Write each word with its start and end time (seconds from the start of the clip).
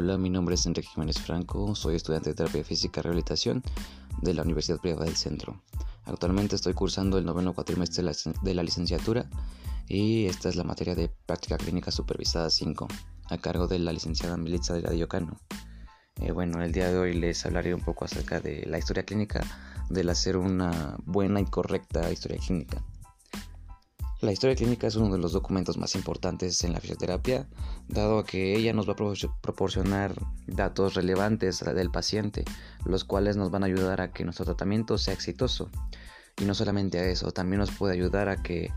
Hola, 0.00 0.16
mi 0.16 0.30
nombre 0.30 0.54
es 0.54 0.64
Enrique 0.64 0.86
Jiménez 0.94 1.18
Franco, 1.18 1.74
soy 1.74 1.96
estudiante 1.96 2.30
de 2.30 2.36
terapia 2.36 2.62
física 2.62 3.00
y 3.00 3.02
rehabilitación 3.02 3.64
de 4.22 4.32
la 4.32 4.42
Universidad 4.42 4.78
Privada 4.78 5.06
del 5.06 5.16
Centro. 5.16 5.60
Actualmente 6.04 6.54
estoy 6.54 6.72
cursando 6.72 7.18
el 7.18 7.24
noveno 7.24 7.52
cuatrimestre 7.52 8.04
de 8.42 8.54
la 8.54 8.62
licenciatura 8.62 9.28
y 9.88 10.26
esta 10.26 10.50
es 10.50 10.54
la 10.54 10.62
materia 10.62 10.94
de 10.94 11.10
práctica 11.26 11.56
clínica 11.56 11.90
supervisada 11.90 12.48
5, 12.48 12.86
a 13.28 13.38
cargo 13.38 13.66
de 13.66 13.80
la 13.80 13.92
licenciada 13.92 14.36
Militza 14.36 14.74
de 14.74 14.88
Diocano. 14.88 15.36
Eh, 16.20 16.30
bueno, 16.30 16.62
el 16.62 16.70
día 16.70 16.92
de 16.92 16.96
hoy 16.96 17.14
les 17.14 17.44
hablaré 17.44 17.74
un 17.74 17.80
poco 17.80 18.04
acerca 18.04 18.38
de 18.38 18.66
la 18.66 18.78
historia 18.78 19.02
clínica, 19.02 19.42
del 19.90 20.10
hacer 20.10 20.36
una 20.36 20.96
buena 21.06 21.40
y 21.40 21.46
correcta 21.46 22.08
historia 22.12 22.38
clínica. 22.38 22.84
La 24.20 24.32
historia 24.32 24.56
clínica 24.56 24.88
es 24.88 24.96
uno 24.96 25.12
de 25.12 25.18
los 25.18 25.30
documentos 25.30 25.78
más 25.78 25.94
importantes 25.94 26.64
en 26.64 26.72
la 26.72 26.80
fisioterapia, 26.80 27.46
dado 27.86 28.24
que 28.24 28.56
ella 28.56 28.72
nos 28.72 28.88
va 28.88 28.94
a 28.94 29.40
proporcionar 29.40 30.12
datos 30.48 30.94
relevantes 30.94 31.60
del 31.60 31.90
paciente, 31.92 32.44
los 32.84 33.04
cuales 33.04 33.36
nos 33.36 33.52
van 33.52 33.62
a 33.62 33.66
ayudar 33.66 34.00
a 34.00 34.10
que 34.10 34.24
nuestro 34.24 34.44
tratamiento 34.44 34.98
sea 34.98 35.14
exitoso. 35.14 35.70
Y 36.36 36.46
no 36.46 36.54
solamente 36.54 36.98
a 36.98 37.04
eso, 37.04 37.30
también 37.30 37.60
nos 37.60 37.70
puede 37.70 37.94
ayudar 37.94 38.28
a 38.28 38.42
que 38.42 38.72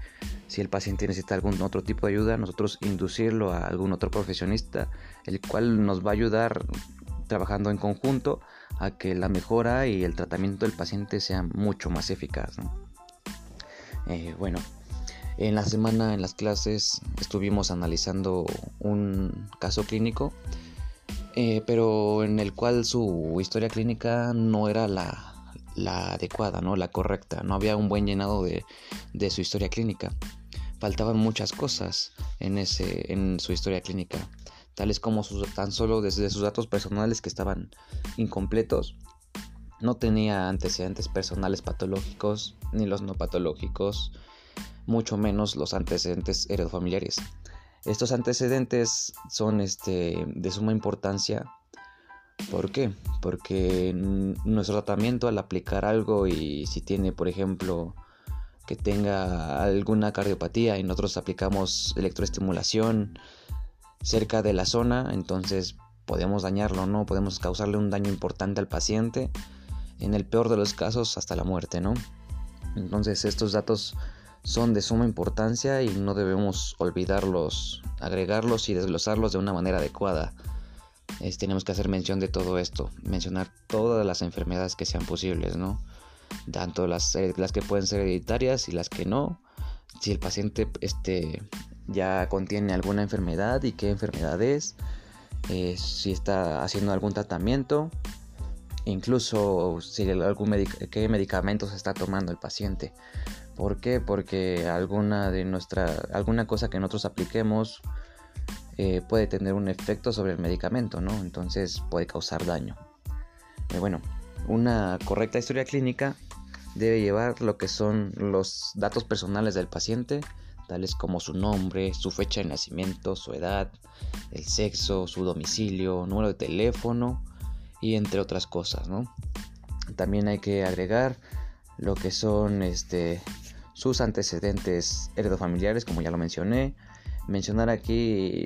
si 0.48 0.62
el 0.62 0.70
paciente 0.70 1.08
necesita 1.08 1.34
algún 1.34 1.60
otro 1.64 1.82
tipo 1.82 2.06
de 2.06 2.14
ayuda, 2.14 2.38
nosotros 2.38 2.78
inducirlo 2.82 3.52
a 3.52 3.66
algún 3.66 3.94
otro 3.94 4.12
profesionista, 4.12 4.92
el 5.26 5.42
cual 5.42 5.84
nos 5.84 6.06
va 6.06 6.12
a 6.12 6.14
ayudar 6.14 6.68
trabajando 7.26 7.72
en 7.72 7.78
conjunto 7.78 8.42
a 8.80 8.92
que 8.92 9.16
la 9.16 9.28
mejora 9.28 9.88
y 9.88 10.04
el 10.04 10.16
tratamiento 10.16 10.68
del 10.68 10.76
paciente 10.76 11.20
sea 11.20 11.42
mucho 11.42 11.90
más 11.90 12.12
eficaz. 12.12 12.58
Eh, 14.08 14.36
bueno, 14.38 14.60
en 15.48 15.56
la 15.56 15.66
semana 15.66 16.14
en 16.14 16.22
las 16.22 16.36
clases 16.36 17.02
estuvimos 17.20 17.72
analizando 17.72 18.46
un 18.80 19.50
caso 19.60 19.84
clínico, 19.84 20.32
eh, 21.36 21.64
pero 21.66 22.24
en 22.24 22.40
el 22.40 22.54
cual 22.54 22.86
su 22.86 23.38
historia 23.42 23.68
clínica 23.70 24.34
no 24.36 24.70
era 24.70 24.88
la, 24.88 25.34
adecuada, 26.14 26.62
¿no? 26.62 26.76
la 26.76 26.90
correcta. 26.90 27.42
No 27.44 27.56
había 27.56 27.76
un 27.76 27.90
buen 27.90 28.06
llenado 28.06 28.44
de, 28.44 28.64
su 29.32 29.42
historia 29.42 29.70
clínica. 29.70 30.16
Faltaban 30.80 31.18
muchas 31.18 31.52
cosas 31.52 32.12
en, 32.40 32.60
ese, 32.60 33.12
en 33.12 33.40
su 33.40 33.52
historia 33.52 33.82
clínica, 33.82 34.20
tales 34.76 35.00
como 35.00 35.24
tan 35.56 35.72
solo 35.72 36.02
desde 36.02 36.30
sus 36.30 36.44
datos 36.44 36.68
personales 36.68 37.22
que 37.22 37.30
estaban 37.30 37.72
incompletos. 38.18 38.96
No 39.80 39.96
tenía 39.96 40.50
antecedentes 40.50 41.08
personales 41.08 41.64
patológicos 41.64 42.58
ni 42.74 42.86
los 42.86 43.02
no 43.02 43.16
patológicos 43.16 44.12
mucho 44.86 45.18
menos 45.18 45.56
los 45.56 45.74
antecedentes 45.74 46.50
heredofamiliares. 46.50 47.18
Estos 47.86 48.12
antecedentes 48.12 49.14
son 49.30 49.62
este, 49.62 50.24
de 50.28 50.52
suma 50.52 50.72
importancia. 50.72 51.46
¿Por 52.50 52.72
qué? 52.72 52.94
Porque 53.22 53.94
nuestro 53.94 54.76
tratamiento 54.76 55.28
al 55.28 55.38
aplicar 55.38 55.86
algo 55.86 56.28
y 56.28 56.66
si 56.68 56.82
tiene, 56.82 57.12
por 57.12 57.28
ejemplo, 57.28 57.96
que 58.68 58.76
tenga 58.76 59.64
alguna 59.64 60.14
cardiopatía 60.14 60.78
y 60.78 60.84
nosotros 60.84 61.18
aplicamos 61.18 61.94
electroestimulación 61.98 63.20
cerca 64.02 64.42
de 64.42 64.54
la 64.54 64.66
zona, 64.66 65.10
entonces 65.14 65.76
podemos 66.06 66.44
dañarlo, 66.44 66.86
¿no? 66.88 67.06
Podemos 67.06 67.40
causarle 67.40 67.78
un 67.78 67.90
daño 67.90 68.10
importante 68.10 68.60
al 68.60 68.68
paciente, 68.68 69.32
en 70.00 70.14
el 70.14 70.26
peor 70.26 70.50
de 70.50 70.58
los 70.58 70.74
casos 70.74 71.18
hasta 71.18 71.36
la 71.36 71.44
muerte, 71.44 71.82
¿no? 71.82 71.94
Entonces 72.76 73.26
estos 73.26 73.52
datos 73.52 73.96
son 74.44 74.74
de 74.74 74.82
suma 74.82 75.06
importancia 75.06 75.82
y 75.82 75.90
no 75.90 76.14
debemos 76.14 76.76
olvidarlos, 76.80 77.82
agregarlos 78.00 78.70
y 78.70 78.74
desglosarlos 78.74 79.32
de 79.32 79.38
una 79.38 79.54
manera 79.54 79.78
adecuada. 79.78 80.34
tenemos 81.38 81.64
que 81.64 81.72
hacer 81.72 81.88
mención 81.88 82.20
de 82.20 82.28
todo 82.28 82.58
esto, 82.58 82.90
mencionar 83.04 83.52
todas 83.68 84.06
las 84.06 84.22
enfermedades 84.22 84.76
que 84.76 84.86
sean 84.86 85.06
posibles, 85.06 85.56
¿no? 85.56 85.80
Tanto 86.52 86.88
las, 86.88 87.14
eh, 87.16 87.34
las 87.38 87.52
que 87.52 87.62
pueden 87.62 87.86
ser 87.86 88.02
hereditarias 88.02 88.70
y 88.70 88.72
las 88.72 88.90
que 88.90 89.06
no. 89.06 89.42
Si 90.00 90.12
el 90.12 90.20
paciente 90.20 90.68
este, 90.80 91.44
ya 91.88 92.28
contiene 92.30 92.74
alguna 92.74 93.04
enfermedad 93.04 93.62
y 93.64 93.74
qué 93.74 93.90
enfermedad 93.90 94.42
es, 94.42 94.76
eh, 95.50 95.76
si 95.78 96.12
está 96.12 96.64
haciendo 96.64 96.94
algún 96.94 97.14
tratamiento, 97.14 97.92
incluso 98.86 99.80
si 99.82 100.10
algún 100.10 100.66
qué 100.90 101.10
medicamentos 101.10 101.74
está 101.74 101.94
tomando 101.94 102.32
el 102.32 102.38
paciente. 102.38 102.94
¿Por 103.62 103.78
qué? 103.78 104.00
Porque 104.00 104.68
alguna 104.68 105.30
de 105.30 105.46
nuestra, 105.46 105.86
alguna 106.14 106.48
cosa 106.48 106.68
que 106.68 106.80
nosotros 106.80 107.06
apliquemos 107.06 107.84
eh, 108.78 109.04
puede 109.08 109.28
tener 109.28 109.54
un 109.54 109.68
efecto 109.68 110.12
sobre 110.12 110.32
el 110.32 110.40
medicamento, 110.40 111.00
¿no? 111.00 111.12
Entonces 111.20 111.84
puede 111.92 112.08
causar 112.08 112.44
daño. 112.44 112.76
Eh, 113.70 113.78
bueno, 113.78 114.02
una 114.48 114.98
correcta 115.06 115.38
historia 115.38 115.64
clínica 115.64 116.16
debe 116.74 117.02
llevar 117.02 117.40
lo 117.40 117.60
que 117.60 117.68
son 117.68 118.14
los 118.18 118.72
datos 118.74 119.04
personales 119.04 119.54
del 119.54 119.68
paciente, 119.68 120.22
tales 120.68 120.96
como 120.96 121.20
su 121.20 121.36
nombre, 121.36 121.94
su 121.94 122.10
fecha 122.10 122.42
de 122.42 122.50
nacimiento, 122.50 123.16
su 123.16 123.32
edad, 123.34 123.72
el 124.32 124.44
sexo, 124.44 125.06
su 125.06 125.24
domicilio, 125.24 126.08
número 126.08 126.30
de 126.30 126.34
teléfono 126.34 127.24
y 127.80 127.94
entre 127.94 128.22
otras 128.22 128.48
cosas, 128.48 128.88
¿no? 128.88 129.16
También 129.96 130.28
hay 130.28 130.40
que 130.40 130.66
agregar 130.66 131.16
lo 131.78 131.94
que 131.94 132.10
son 132.10 132.64
este 132.64 133.22
sus 133.74 134.02
antecedentes 134.02 135.12
heredofamiliares, 135.16 135.86
como 135.86 136.02
ya 136.02 136.12
lo 136.12 136.18
mencioné. 136.18 136.76
Mencionar 137.28 137.70
aquí 137.70 138.46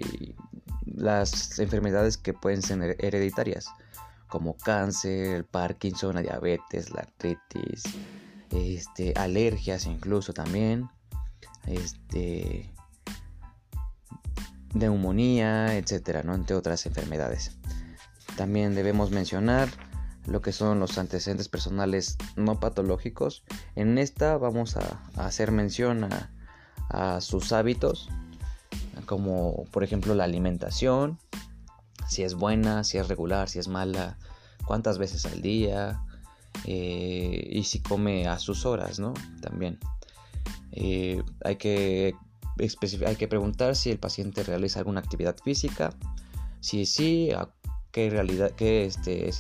las 0.86 1.60
enfermedades 1.60 2.18
que 2.18 2.34
pueden 2.34 2.62
ser 2.62 2.96
hereditarias, 3.00 3.68
como 4.28 4.56
cáncer, 4.58 5.46
Parkinson, 5.46 6.16
la 6.16 6.22
diabetes, 6.22 6.92
la 6.92 7.02
artritis, 7.02 7.84
este, 8.52 9.14
alergias 9.16 9.86
incluso 9.86 10.34
también, 10.34 10.90
este, 11.66 12.72
neumonía, 14.74 15.78
etcétera, 15.78 16.22
¿no? 16.24 16.36
entre 16.36 16.56
otras 16.56 16.86
enfermedades. 16.86 17.58
También 18.36 18.76
debemos 18.76 19.12
mencionar 19.12 19.70
lo 20.28 20.42
que 20.42 20.52
son 20.52 20.80
los 20.80 20.98
antecedentes 20.98 21.50
personales 21.50 22.18
no 22.36 22.60
patológicos. 22.60 23.44
En 23.76 23.98
esta 23.98 24.38
vamos 24.38 24.78
a, 24.78 25.02
hacer 25.16 25.52
mención 25.52 26.08
a, 26.10 26.32
sus 27.20 27.52
hábitos, 27.52 28.10
como 29.06 29.66
por 29.72 29.84
ejemplo 29.84 30.14
la 30.16 30.24
alimentación, 30.24 31.20
si 32.08 32.24
es 32.24 32.36
buena, 32.36 32.84
si 32.84 32.98
es 32.98 33.08
regular, 33.08 33.50
si 33.50 33.60
es 33.60 33.68
mala, 33.68 34.18
cuántas 34.66 34.98
veces 34.98 35.26
al 35.26 35.42
día 35.42 36.00
eh, 36.64 37.50
y 37.52 37.64
si 37.64 37.82
come 37.82 38.28
a 38.28 38.40
sus 38.40 38.66
horas, 38.66 39.00
¿no? 39.00 39.14
También. 39.42 39.80
Eh, 40.72 41.24
hay, 41.44 41.56
que 41.56 42.16
hay 43.06 43.16
que 43.16 43.28
preguntar 43.28 43.76
si 43.76 43.92
el 43.92 43.98
paciente 43.98 44.44
realiza 44.44 44.80
alguna 44.80 45.00
actividad 45.00 45.36
física, 45.44 45.94
si 46.60 46.86
sí, 46.86 47.32
a 47.32 47.50
qué 47.92 48.10
realidad, 48.10 48.52
qué 48.52 48.86
este, 48.86 49.32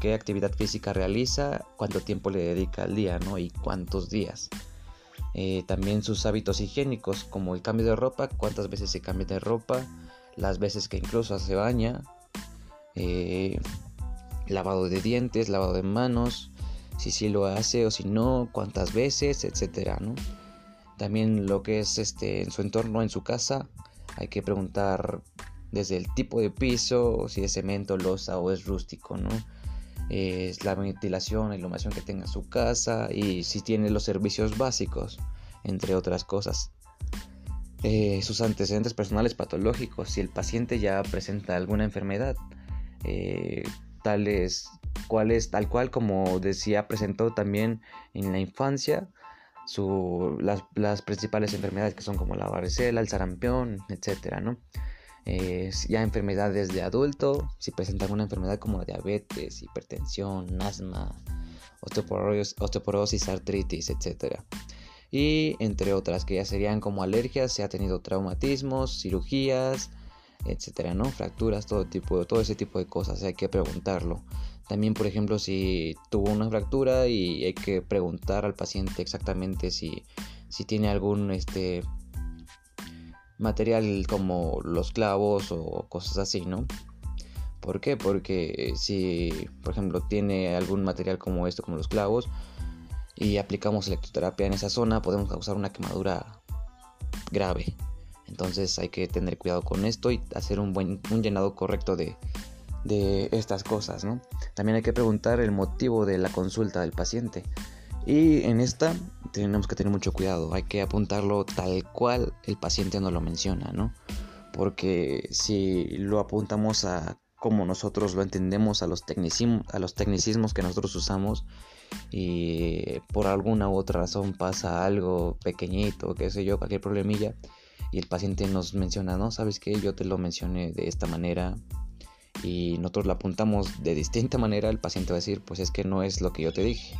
qué 0.00 0.14
actividad 0.14 0.52
física 0.52 0.92
realiza, 0.92 1.64
cuánto 1.76 2.00
tiempo 2.00 2.30
le 2.30 2.42
dedica 2.42 2.84
al 2.84 2.94
día, 2.94 3.18
¿no? 3.18 3.38
Y 3.38 3.50
cuántos 3.50 4.10
días. 4.10 4.50
Eh, 5.34 5.64
también 5.66 6.02
sus 6.02 6.26
hábitos 6.26 6.60
higiénicos, 6.60 7.24
como 7.24 7.54
el 7.54 7.62
cambio 7.62 7.86
de 7.86 7.96
ropa, 7.96 8.28
cuántas 8.28 8.70
veces 8.70 8.90
se 8.90 9.00
cambia 9.00 9.26
de 9.26 9.38
ropa, 9.38 9.84
las 10.36 10.58
veces 10.58 10.88
que 10.88 10.98
incluso 10.98 11.38
se 11.38 11.54
baña, 11.54 12.02
eh, 12.94 13.58
lavado 14.48 14.88
de 14.88 15.00
dientes, 15.00 15.48
lavado 15.48 15.72
de 15.72 15.82
manos, 15.82 16.50
si 16.98 17.10
sí 17.10 17.28
lo 17.28 17.46
hace 17.46 17.86
o 17.86 17.90
si 17.90 18.04
no, 18.04 18.48
cuántas 18.52 18.92
veces, 18.92 19.44
etcétera, 19.44 19.98
¿no? 20.00 20.14
También 20.96 21.46
lo 21.46 21.62
que 21.62 21.80
es 21.80 21.98
este 21.98 22.42
en 22.42 22.50
su 22.50 22.62
entorno, 22.62 23.02
en 23.02 23.10
su 23.10 23.22
casa, 23.22 23.68
hay 24.16 24.28
que 24.28 24.42
preguntar 24.42 25.20
desde 25.70 25.96
el 25.96 26.12
tipo 26.14 26.40
de 26.40 26.50
piso, 26.50 27.28
si 27.28 27.44
es 27.44 27.52
cemento, 27.52 27.98
losa 27.98 28.38
o 28.38 28.50
es 28.50 28.64
rústico, 28.64 29.16
¿no? 29.16 29.28
Es 30.08 30.64
la 30.64 30.74
ventilación, 30.74 31.48
la 31.48 31.56
iluminación 31.56 31.92
que 31.92 32.00
tenga 32.00 32.26
su 32.26 32.48
casa 32.48 33.08
y 33.12 33.42
si 33.44 33.60
tiene 33.60 33.90
los 33.90 34.04
servicios 34.04 34.56
básicos, 34.56 35.18
entre 35.64 35.94
otras 35.94 36.24
cosas. 36.24 36.70
Eh, 37.82 38.20
sus 38.22 38.40
antecedentes 38.40 38.94
personales 38.94 39.34
patológicos, 39.34 40.10
si 40.10 40.20
el 40.20 40.28
paciente 40.28 40.78
ya 40.78 41.02
presenta 41.02 41.56
alguna 41.56 41.84
enfermedad, 41.84 42.36
eh, 43.04 43.64
tales 44.02 44.70
tal 45.50 45.68
cual 45.68 45.90
como 45.90 46.40
decía, 46.40 46.88
presentó 46.88 47.32
también 47.34 47.82
en 48.14 48.32
la 48.32 48.38
infancia 48.38 49.08
las, 50.38 50.64
las, 50.74 51.02
principales 51.02 51.52
enfermedades 51.54 51.94
que 51.94 52.02
son 52.02 52.16
como 52.16 52.34
la 52.34 52.46
varicela, 52.46 53.00
el 53.00 53.08
sarampión, 53.08 53.78
etcétera, 53.88 54.40
¿no? 54.40 54.58
Ya 55.88 56.02
enfermedades 56.02 56.68
de 56.68 56.82
adulto, 56.82 57.50
si 57.58 57.72
presenta 57.72 58.04
alguna 58.04 58.24
enfermedad 58.24 58.58
como 58.58 58.84
diabetes, 58.84 59.62
hipertensión, 59.62 60.62
asma, 60.62 61.20
osteoporosis, 61.80 63.28
artritis, 63.28 63.90
etc. 63.90 64.40
Y 65.10 65.56
entre 65.58 65.94
otras 65.94 66.24
que 66.24 66.36
ya 66.36 66.44
serían 66.44 66.80
como 66.80 67.02
alergias, 67.02 67.52
si 67.52 67.62
ha 67.62 67.68
tenido 67.68 68.00
traumatismos, 68.00 69.00
cirugías, 69.00 69.90
etcétera, 70.44 70.94
¿no? 70.94 71.06
Fracturas, 71.06 71.66
todo 71.66 71.86
tipo, 71.86 72.24
todo 72.24 72.40
ese 72.40 72.54
tipo 72.54 72.78
de 72.78 72.86
cosas, 72.86 73.22
hay 73.24 73.34
que 73.34 73.48
preguntarlo. 73.48 74.22
También, 74.68 74.94
por 74.94 75.06
ejemplo, 75.06 75.38
si 75.38 75.94
tuvo 76.10 76.30
una 76.30 76.48
fractura 76.48 77.06
y 77.06 77.44
hay 77.44 77.54
que 77.54 77.82
preguntar 77.82 78.44
al 78.44 78.54
paciente 78.54 79.02
exactamente 79.02 79.70
si, 79.70 80.04
si 80.48 80.64
tiene 80.64 80.88
algún 80.88 81.30
este 81.30 81.82
material 83.38 84.06
como 84.08 84.60
los 84.64 84.92
clavos 84.92 85.52
o 85.52 85.86
cosas 85.88 86.18
así, 86.18 86.46
¿no? 86.46 86.66
¿Por 87.60 87.80
qué? 87.80 87.96
Porque 87.96 88.74
si, 88.76 89.48
por 89.62 89.72
ejemplo, 89.72 90.00
tiene 90.02 90.54
algún 90.54 90.84
material 90.84 91.18
como 91.18 91.46
esto, 91.46 91.62
como 91.62 91.76
los 91.76 91.88
clavos, 91.88 92.28
y 93.16 93.38
aplicamos 93.38 93.88
electroterapia 93.88 94.46
en 94.46 94.52
esa 94.52 94.70
zona, 94.70 95.02
podemos 95.02 95.28
causar 95.28 95.56
una 95.56 95.72
quemadura 95.72 96.40
grave. 97.32 97.74
Entonces 98.28 98.78
hay 98.78 98.88
que 98.88 99.08
tener 99.08 99.38
cuidado 99.38 99.62
con 99.62 99.84
esto 99.84 100.10
y 100.10 100.20
hacer 100.34 100.60
un 100.60 100.72
buen 100.72 101.00
llenado 101.22 101.54
correcto 101.54 101.96
de, 101.96 102.16
de 102.84 103.28
estas 103.32 103.64
cosas, 103.64 104.04
¿no? 104.04 104.20
También 104.54 104.76
hay 104.76 104.82
que 104.82 104.92
preguntar 104.92 105.40
el 105.40 105.50
motivo 105.50 106.06
de 106.06 106.18
la 106.18 106.28
consulta 106.28 106.80
del 106.80 106.92
paciente. 106.92 107.42
Y 108.06 108.44
en 108.44 108.60
esta 108.60 108.94
tenemos 109.42 109.66
que 109.66 109.76
tener 109.76 109.92
mucho 109.92 110.12
cuidado, 110.12 110.52
hay 110.54 110.62
que 110.62 110.80
apuntarlo 110.80 111.44
tal 111.44 111.84
cual 111.92 112.32
el 112.44 112.56
paciente 112.56 113.00
nos 113.00 113.12
lo 113.12 113.20
menciona, 113.20 113.70
¿no? 113.72 113.92
Porque 114.52 115.28
si 115.30 115.84
lo 115.98 116.20
apuntamos 116.20 116.84
a 116.84 117.18
como 117.38 117.66
nosotros 117.66 118.14
lo 118.14 118.22
entendemos, 118.22 118.82
a 118.82 118.86
los, 118.86 119.04
tecnicismos, 119.04 119.62
a 119.72 119.78
los 119.78 119.94
tecnicismos 119.94 120.54
que 120.54 120.62
nosotros 120.62 120.94
usamos, 120.96 121.44
y 122.10 123.00
por 123.12 123.26
alguna 123.26 123.68
u 123.68 123.76
otra 123.76 124.00
razón 124.00 124.32
pasa 124.32 124.84
algo 124.84 125.38
pequeñito, 125.44 126.14
qué 126.14 126.30
sé 126.30 126.44
yo, 126.44 126.58
cualquier 126.58 126.80
problemilla, 126.80 127.34
y 127.92 127.98
el 127.98 128.06
paciente 128.06 128.46
nos 128.48 128.74
menciona, 128.74 129.16
no, 129.16 129.30
sabes 129.30 129.60
que 129.60 129.78
yo 129.78 129.94
te 129.94 130.04
lo 130.04 130.18
mencioné 130.18 130.72
de 130.72 130.88
esta 130.88 131.06
manera, 131.06 131.54
y 132.42 132.78
nosotros 132.78 133.06
lo 133.06 133.12
apuntamos 133.12 133.82
de 133.82 133.94
distinta 133.94 134.38
manera, 134.46 134.70
el 134.70 134.80
paciente 134.80 135.12
va 135.12 135.16
a 135.16 135.20
decir, 135.20 135.42
pues 135.42 135.60
es 135.60 135.70
que 135.70 135.84
no 135.84 136.02
es 136.02 136.20
lo 136.20 136.32
que 136.32 136.42
yo 136.42 136.52
te 136.52 136.62
dije. 136.62 136.96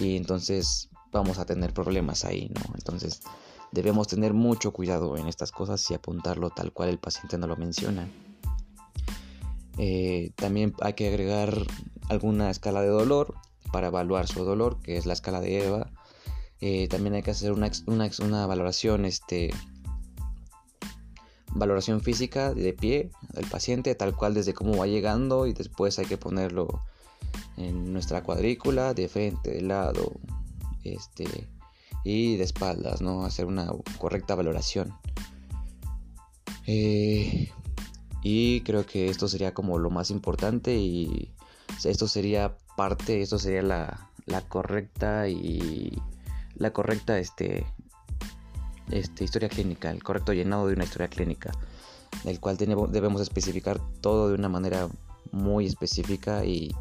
Y 0.00 0.16
entonces 0.16 0.88
vamos 1.14 1.38
a 1.38 1.46
tener 1.46 1.72
problemas 1.72 2.24
ahí, 2.24 2.50
¿no? 2.54 2.74
Entonces 2.74 3.22
debemos 3.72 4.08
tener 4.08 4.34
mucho 4.34 4.72
cuidado 4.72 5.16
en 5.16 5.28
estas 5.28 5.52
cosas 5.52 5.90
y 5.90 5.94
apuntarlo 5.94 6.50
tal 6.50 6.72
cual 6.72 6.90
el 6.90 6.98
paciente 6.98 7.38
nos 7.38 7.48
lo 7.48 7.56
menciona. 7.56 8.08
Eh, 9.78 10.32
también 10.36 10.74
hay 10.80 10.94
que 10.94 11.08
agregar 11.08 11.56
alguna 12.08 12.50
escala 12.50 12.82
de 12.82 12.88
dolor 12.88 13.34
para 13.72 13.88
evaluar 13.88 14.26
su 14.28 14.44
dolor, 14.44 14.80
que 14.82 14.96
es 14.96 15.06
la 15.06 15.14
escala 15.14 15.40
de 15.40 15.66
EVA. 15.66 15.90
Eh, 16.60 16.88
también 16.88 17.14
hay 17.14 17.22
que 17.22 17.30
hacer 17.30 17.52
una, 17.52 17.70
una, 17.86 18.10
una 18.20 18.46
valoración 18.46 19.04
este, 19.04 19.50
valoración 21.54 22.00
física 22.00 22.54
de 22.54 22.72
pie 22.72 23.10
del 23.32 23.46
paciente, 23.46 23.94
tal 23.94 24.16
cual 24.16 24.34
desde 24.34 24.54
cómo 24.54 24.76
va 24.76 24.86
llegando 24.86 25.46
y 25.46 25.52
después 25.52 25.98
hay 25.98 26.06
que 26.06 26.18
ponerlo 26.18 26.82
en 27.56 27.92
nuestra 27.92 28.22
cuadrícula 28.22 28.94
de 28.94 29.08
frente, 29.08 29.50
de 29.50 29.62
lado, 29.62 30.12
este 30.84 31.48
y 32.04 32.36
de 32.36 32.44
espaldas, 32.44 33.00
¿no? 33.00 33.24
Hacer 33.24 33.46
una 33.46 33.70
correcta 33.98 34.34
valoración. 34.34 34.94
Eh, 36.66 37.50
y 38.22 38.60
creo 38.62 38.86
que 38.86 39.08
esto 39.08 39.28
sería 39.28 39.54
como 39.54 39.78
lo 39.78 39.90
más 39.90 40.10
importante 40.10 40.76
y 40.76 41.32
esto 41.84 42.08
sería 42.08 42.56
parte, 42.76 43.20
esto 43.22 43.38
sería 43.38 43.62
la, 43.62 44.10
la 44.26 44.42
correcta 44.42 45.28
y 45.28 46.00
la 46.56 46.72
correcta 46.72 47.18
este 47.18 47.66
este, 48.90 49.24
historia 49.24 49.48
clínica, 49.48 49.90
el 49.90 50.02
correcto 50.02 50.32
llenado 50.32 50.66
de 50.66 50.74
una 50.74 50.84
historia 50.84 51.08
clínica, 51.08 51.52
el 52.24 52.40
cual 52.40 52.56
debemos 52.56 53.20
especificar 53.20 53.80
todo 54.00 54.28
de 54.28 54.34
una 54.34 54.48
manera 54.48 54.88
muy 55.32 55.66
específica 55.66 56.44
y 56.44 56.74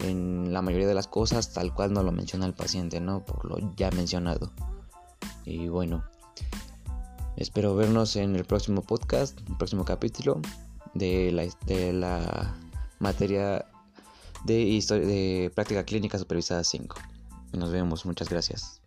en 0.00 0.52
la 0.52 0.62
mayoría 0.62 0.86
de 0.86 0.94
las 0.94 1.08
cosas 1.08 1.52
tal 1.52 1.74
cual 1.74 1.92
nos 1.92 2.04
lo 2.04 2.12
menciona 2.12 2.46
el 2.46 2.54
paciente, 2.54 3.00
¿no? 3.00 3.24
Por 3.24 3.44
lo 3.44 3.74
ya 3.76 3.90
mencionado. 3.90 4.52
Y 5.44 5.68
bueno, 5.68 6.04
espero 7.36 7.74
vernos 7.74 8.16
en 8.16 8.36
el 8.36 8.44
próximo 8.44 8.82
podcast, 8.82 9.38
el 9.48 9.56
próximo 9.56 9.84
capítulo 9.84 10.40
de 10.94 11.32
la, 11.32 11.46
de 11.66 11.92
la 11.92 12.54
materia 12.98 13.66
de, 14.44 14.64
de 14.64 15.52
práctica 15.54 15.84
clínica 15.84 16.18
supervisada 16.18 16.64
5. 16.64 16.96
Nos 17.52 17.70
vemos, 17.70 18.06
muchas 18.06 18.28
gracias. 18.28 18.79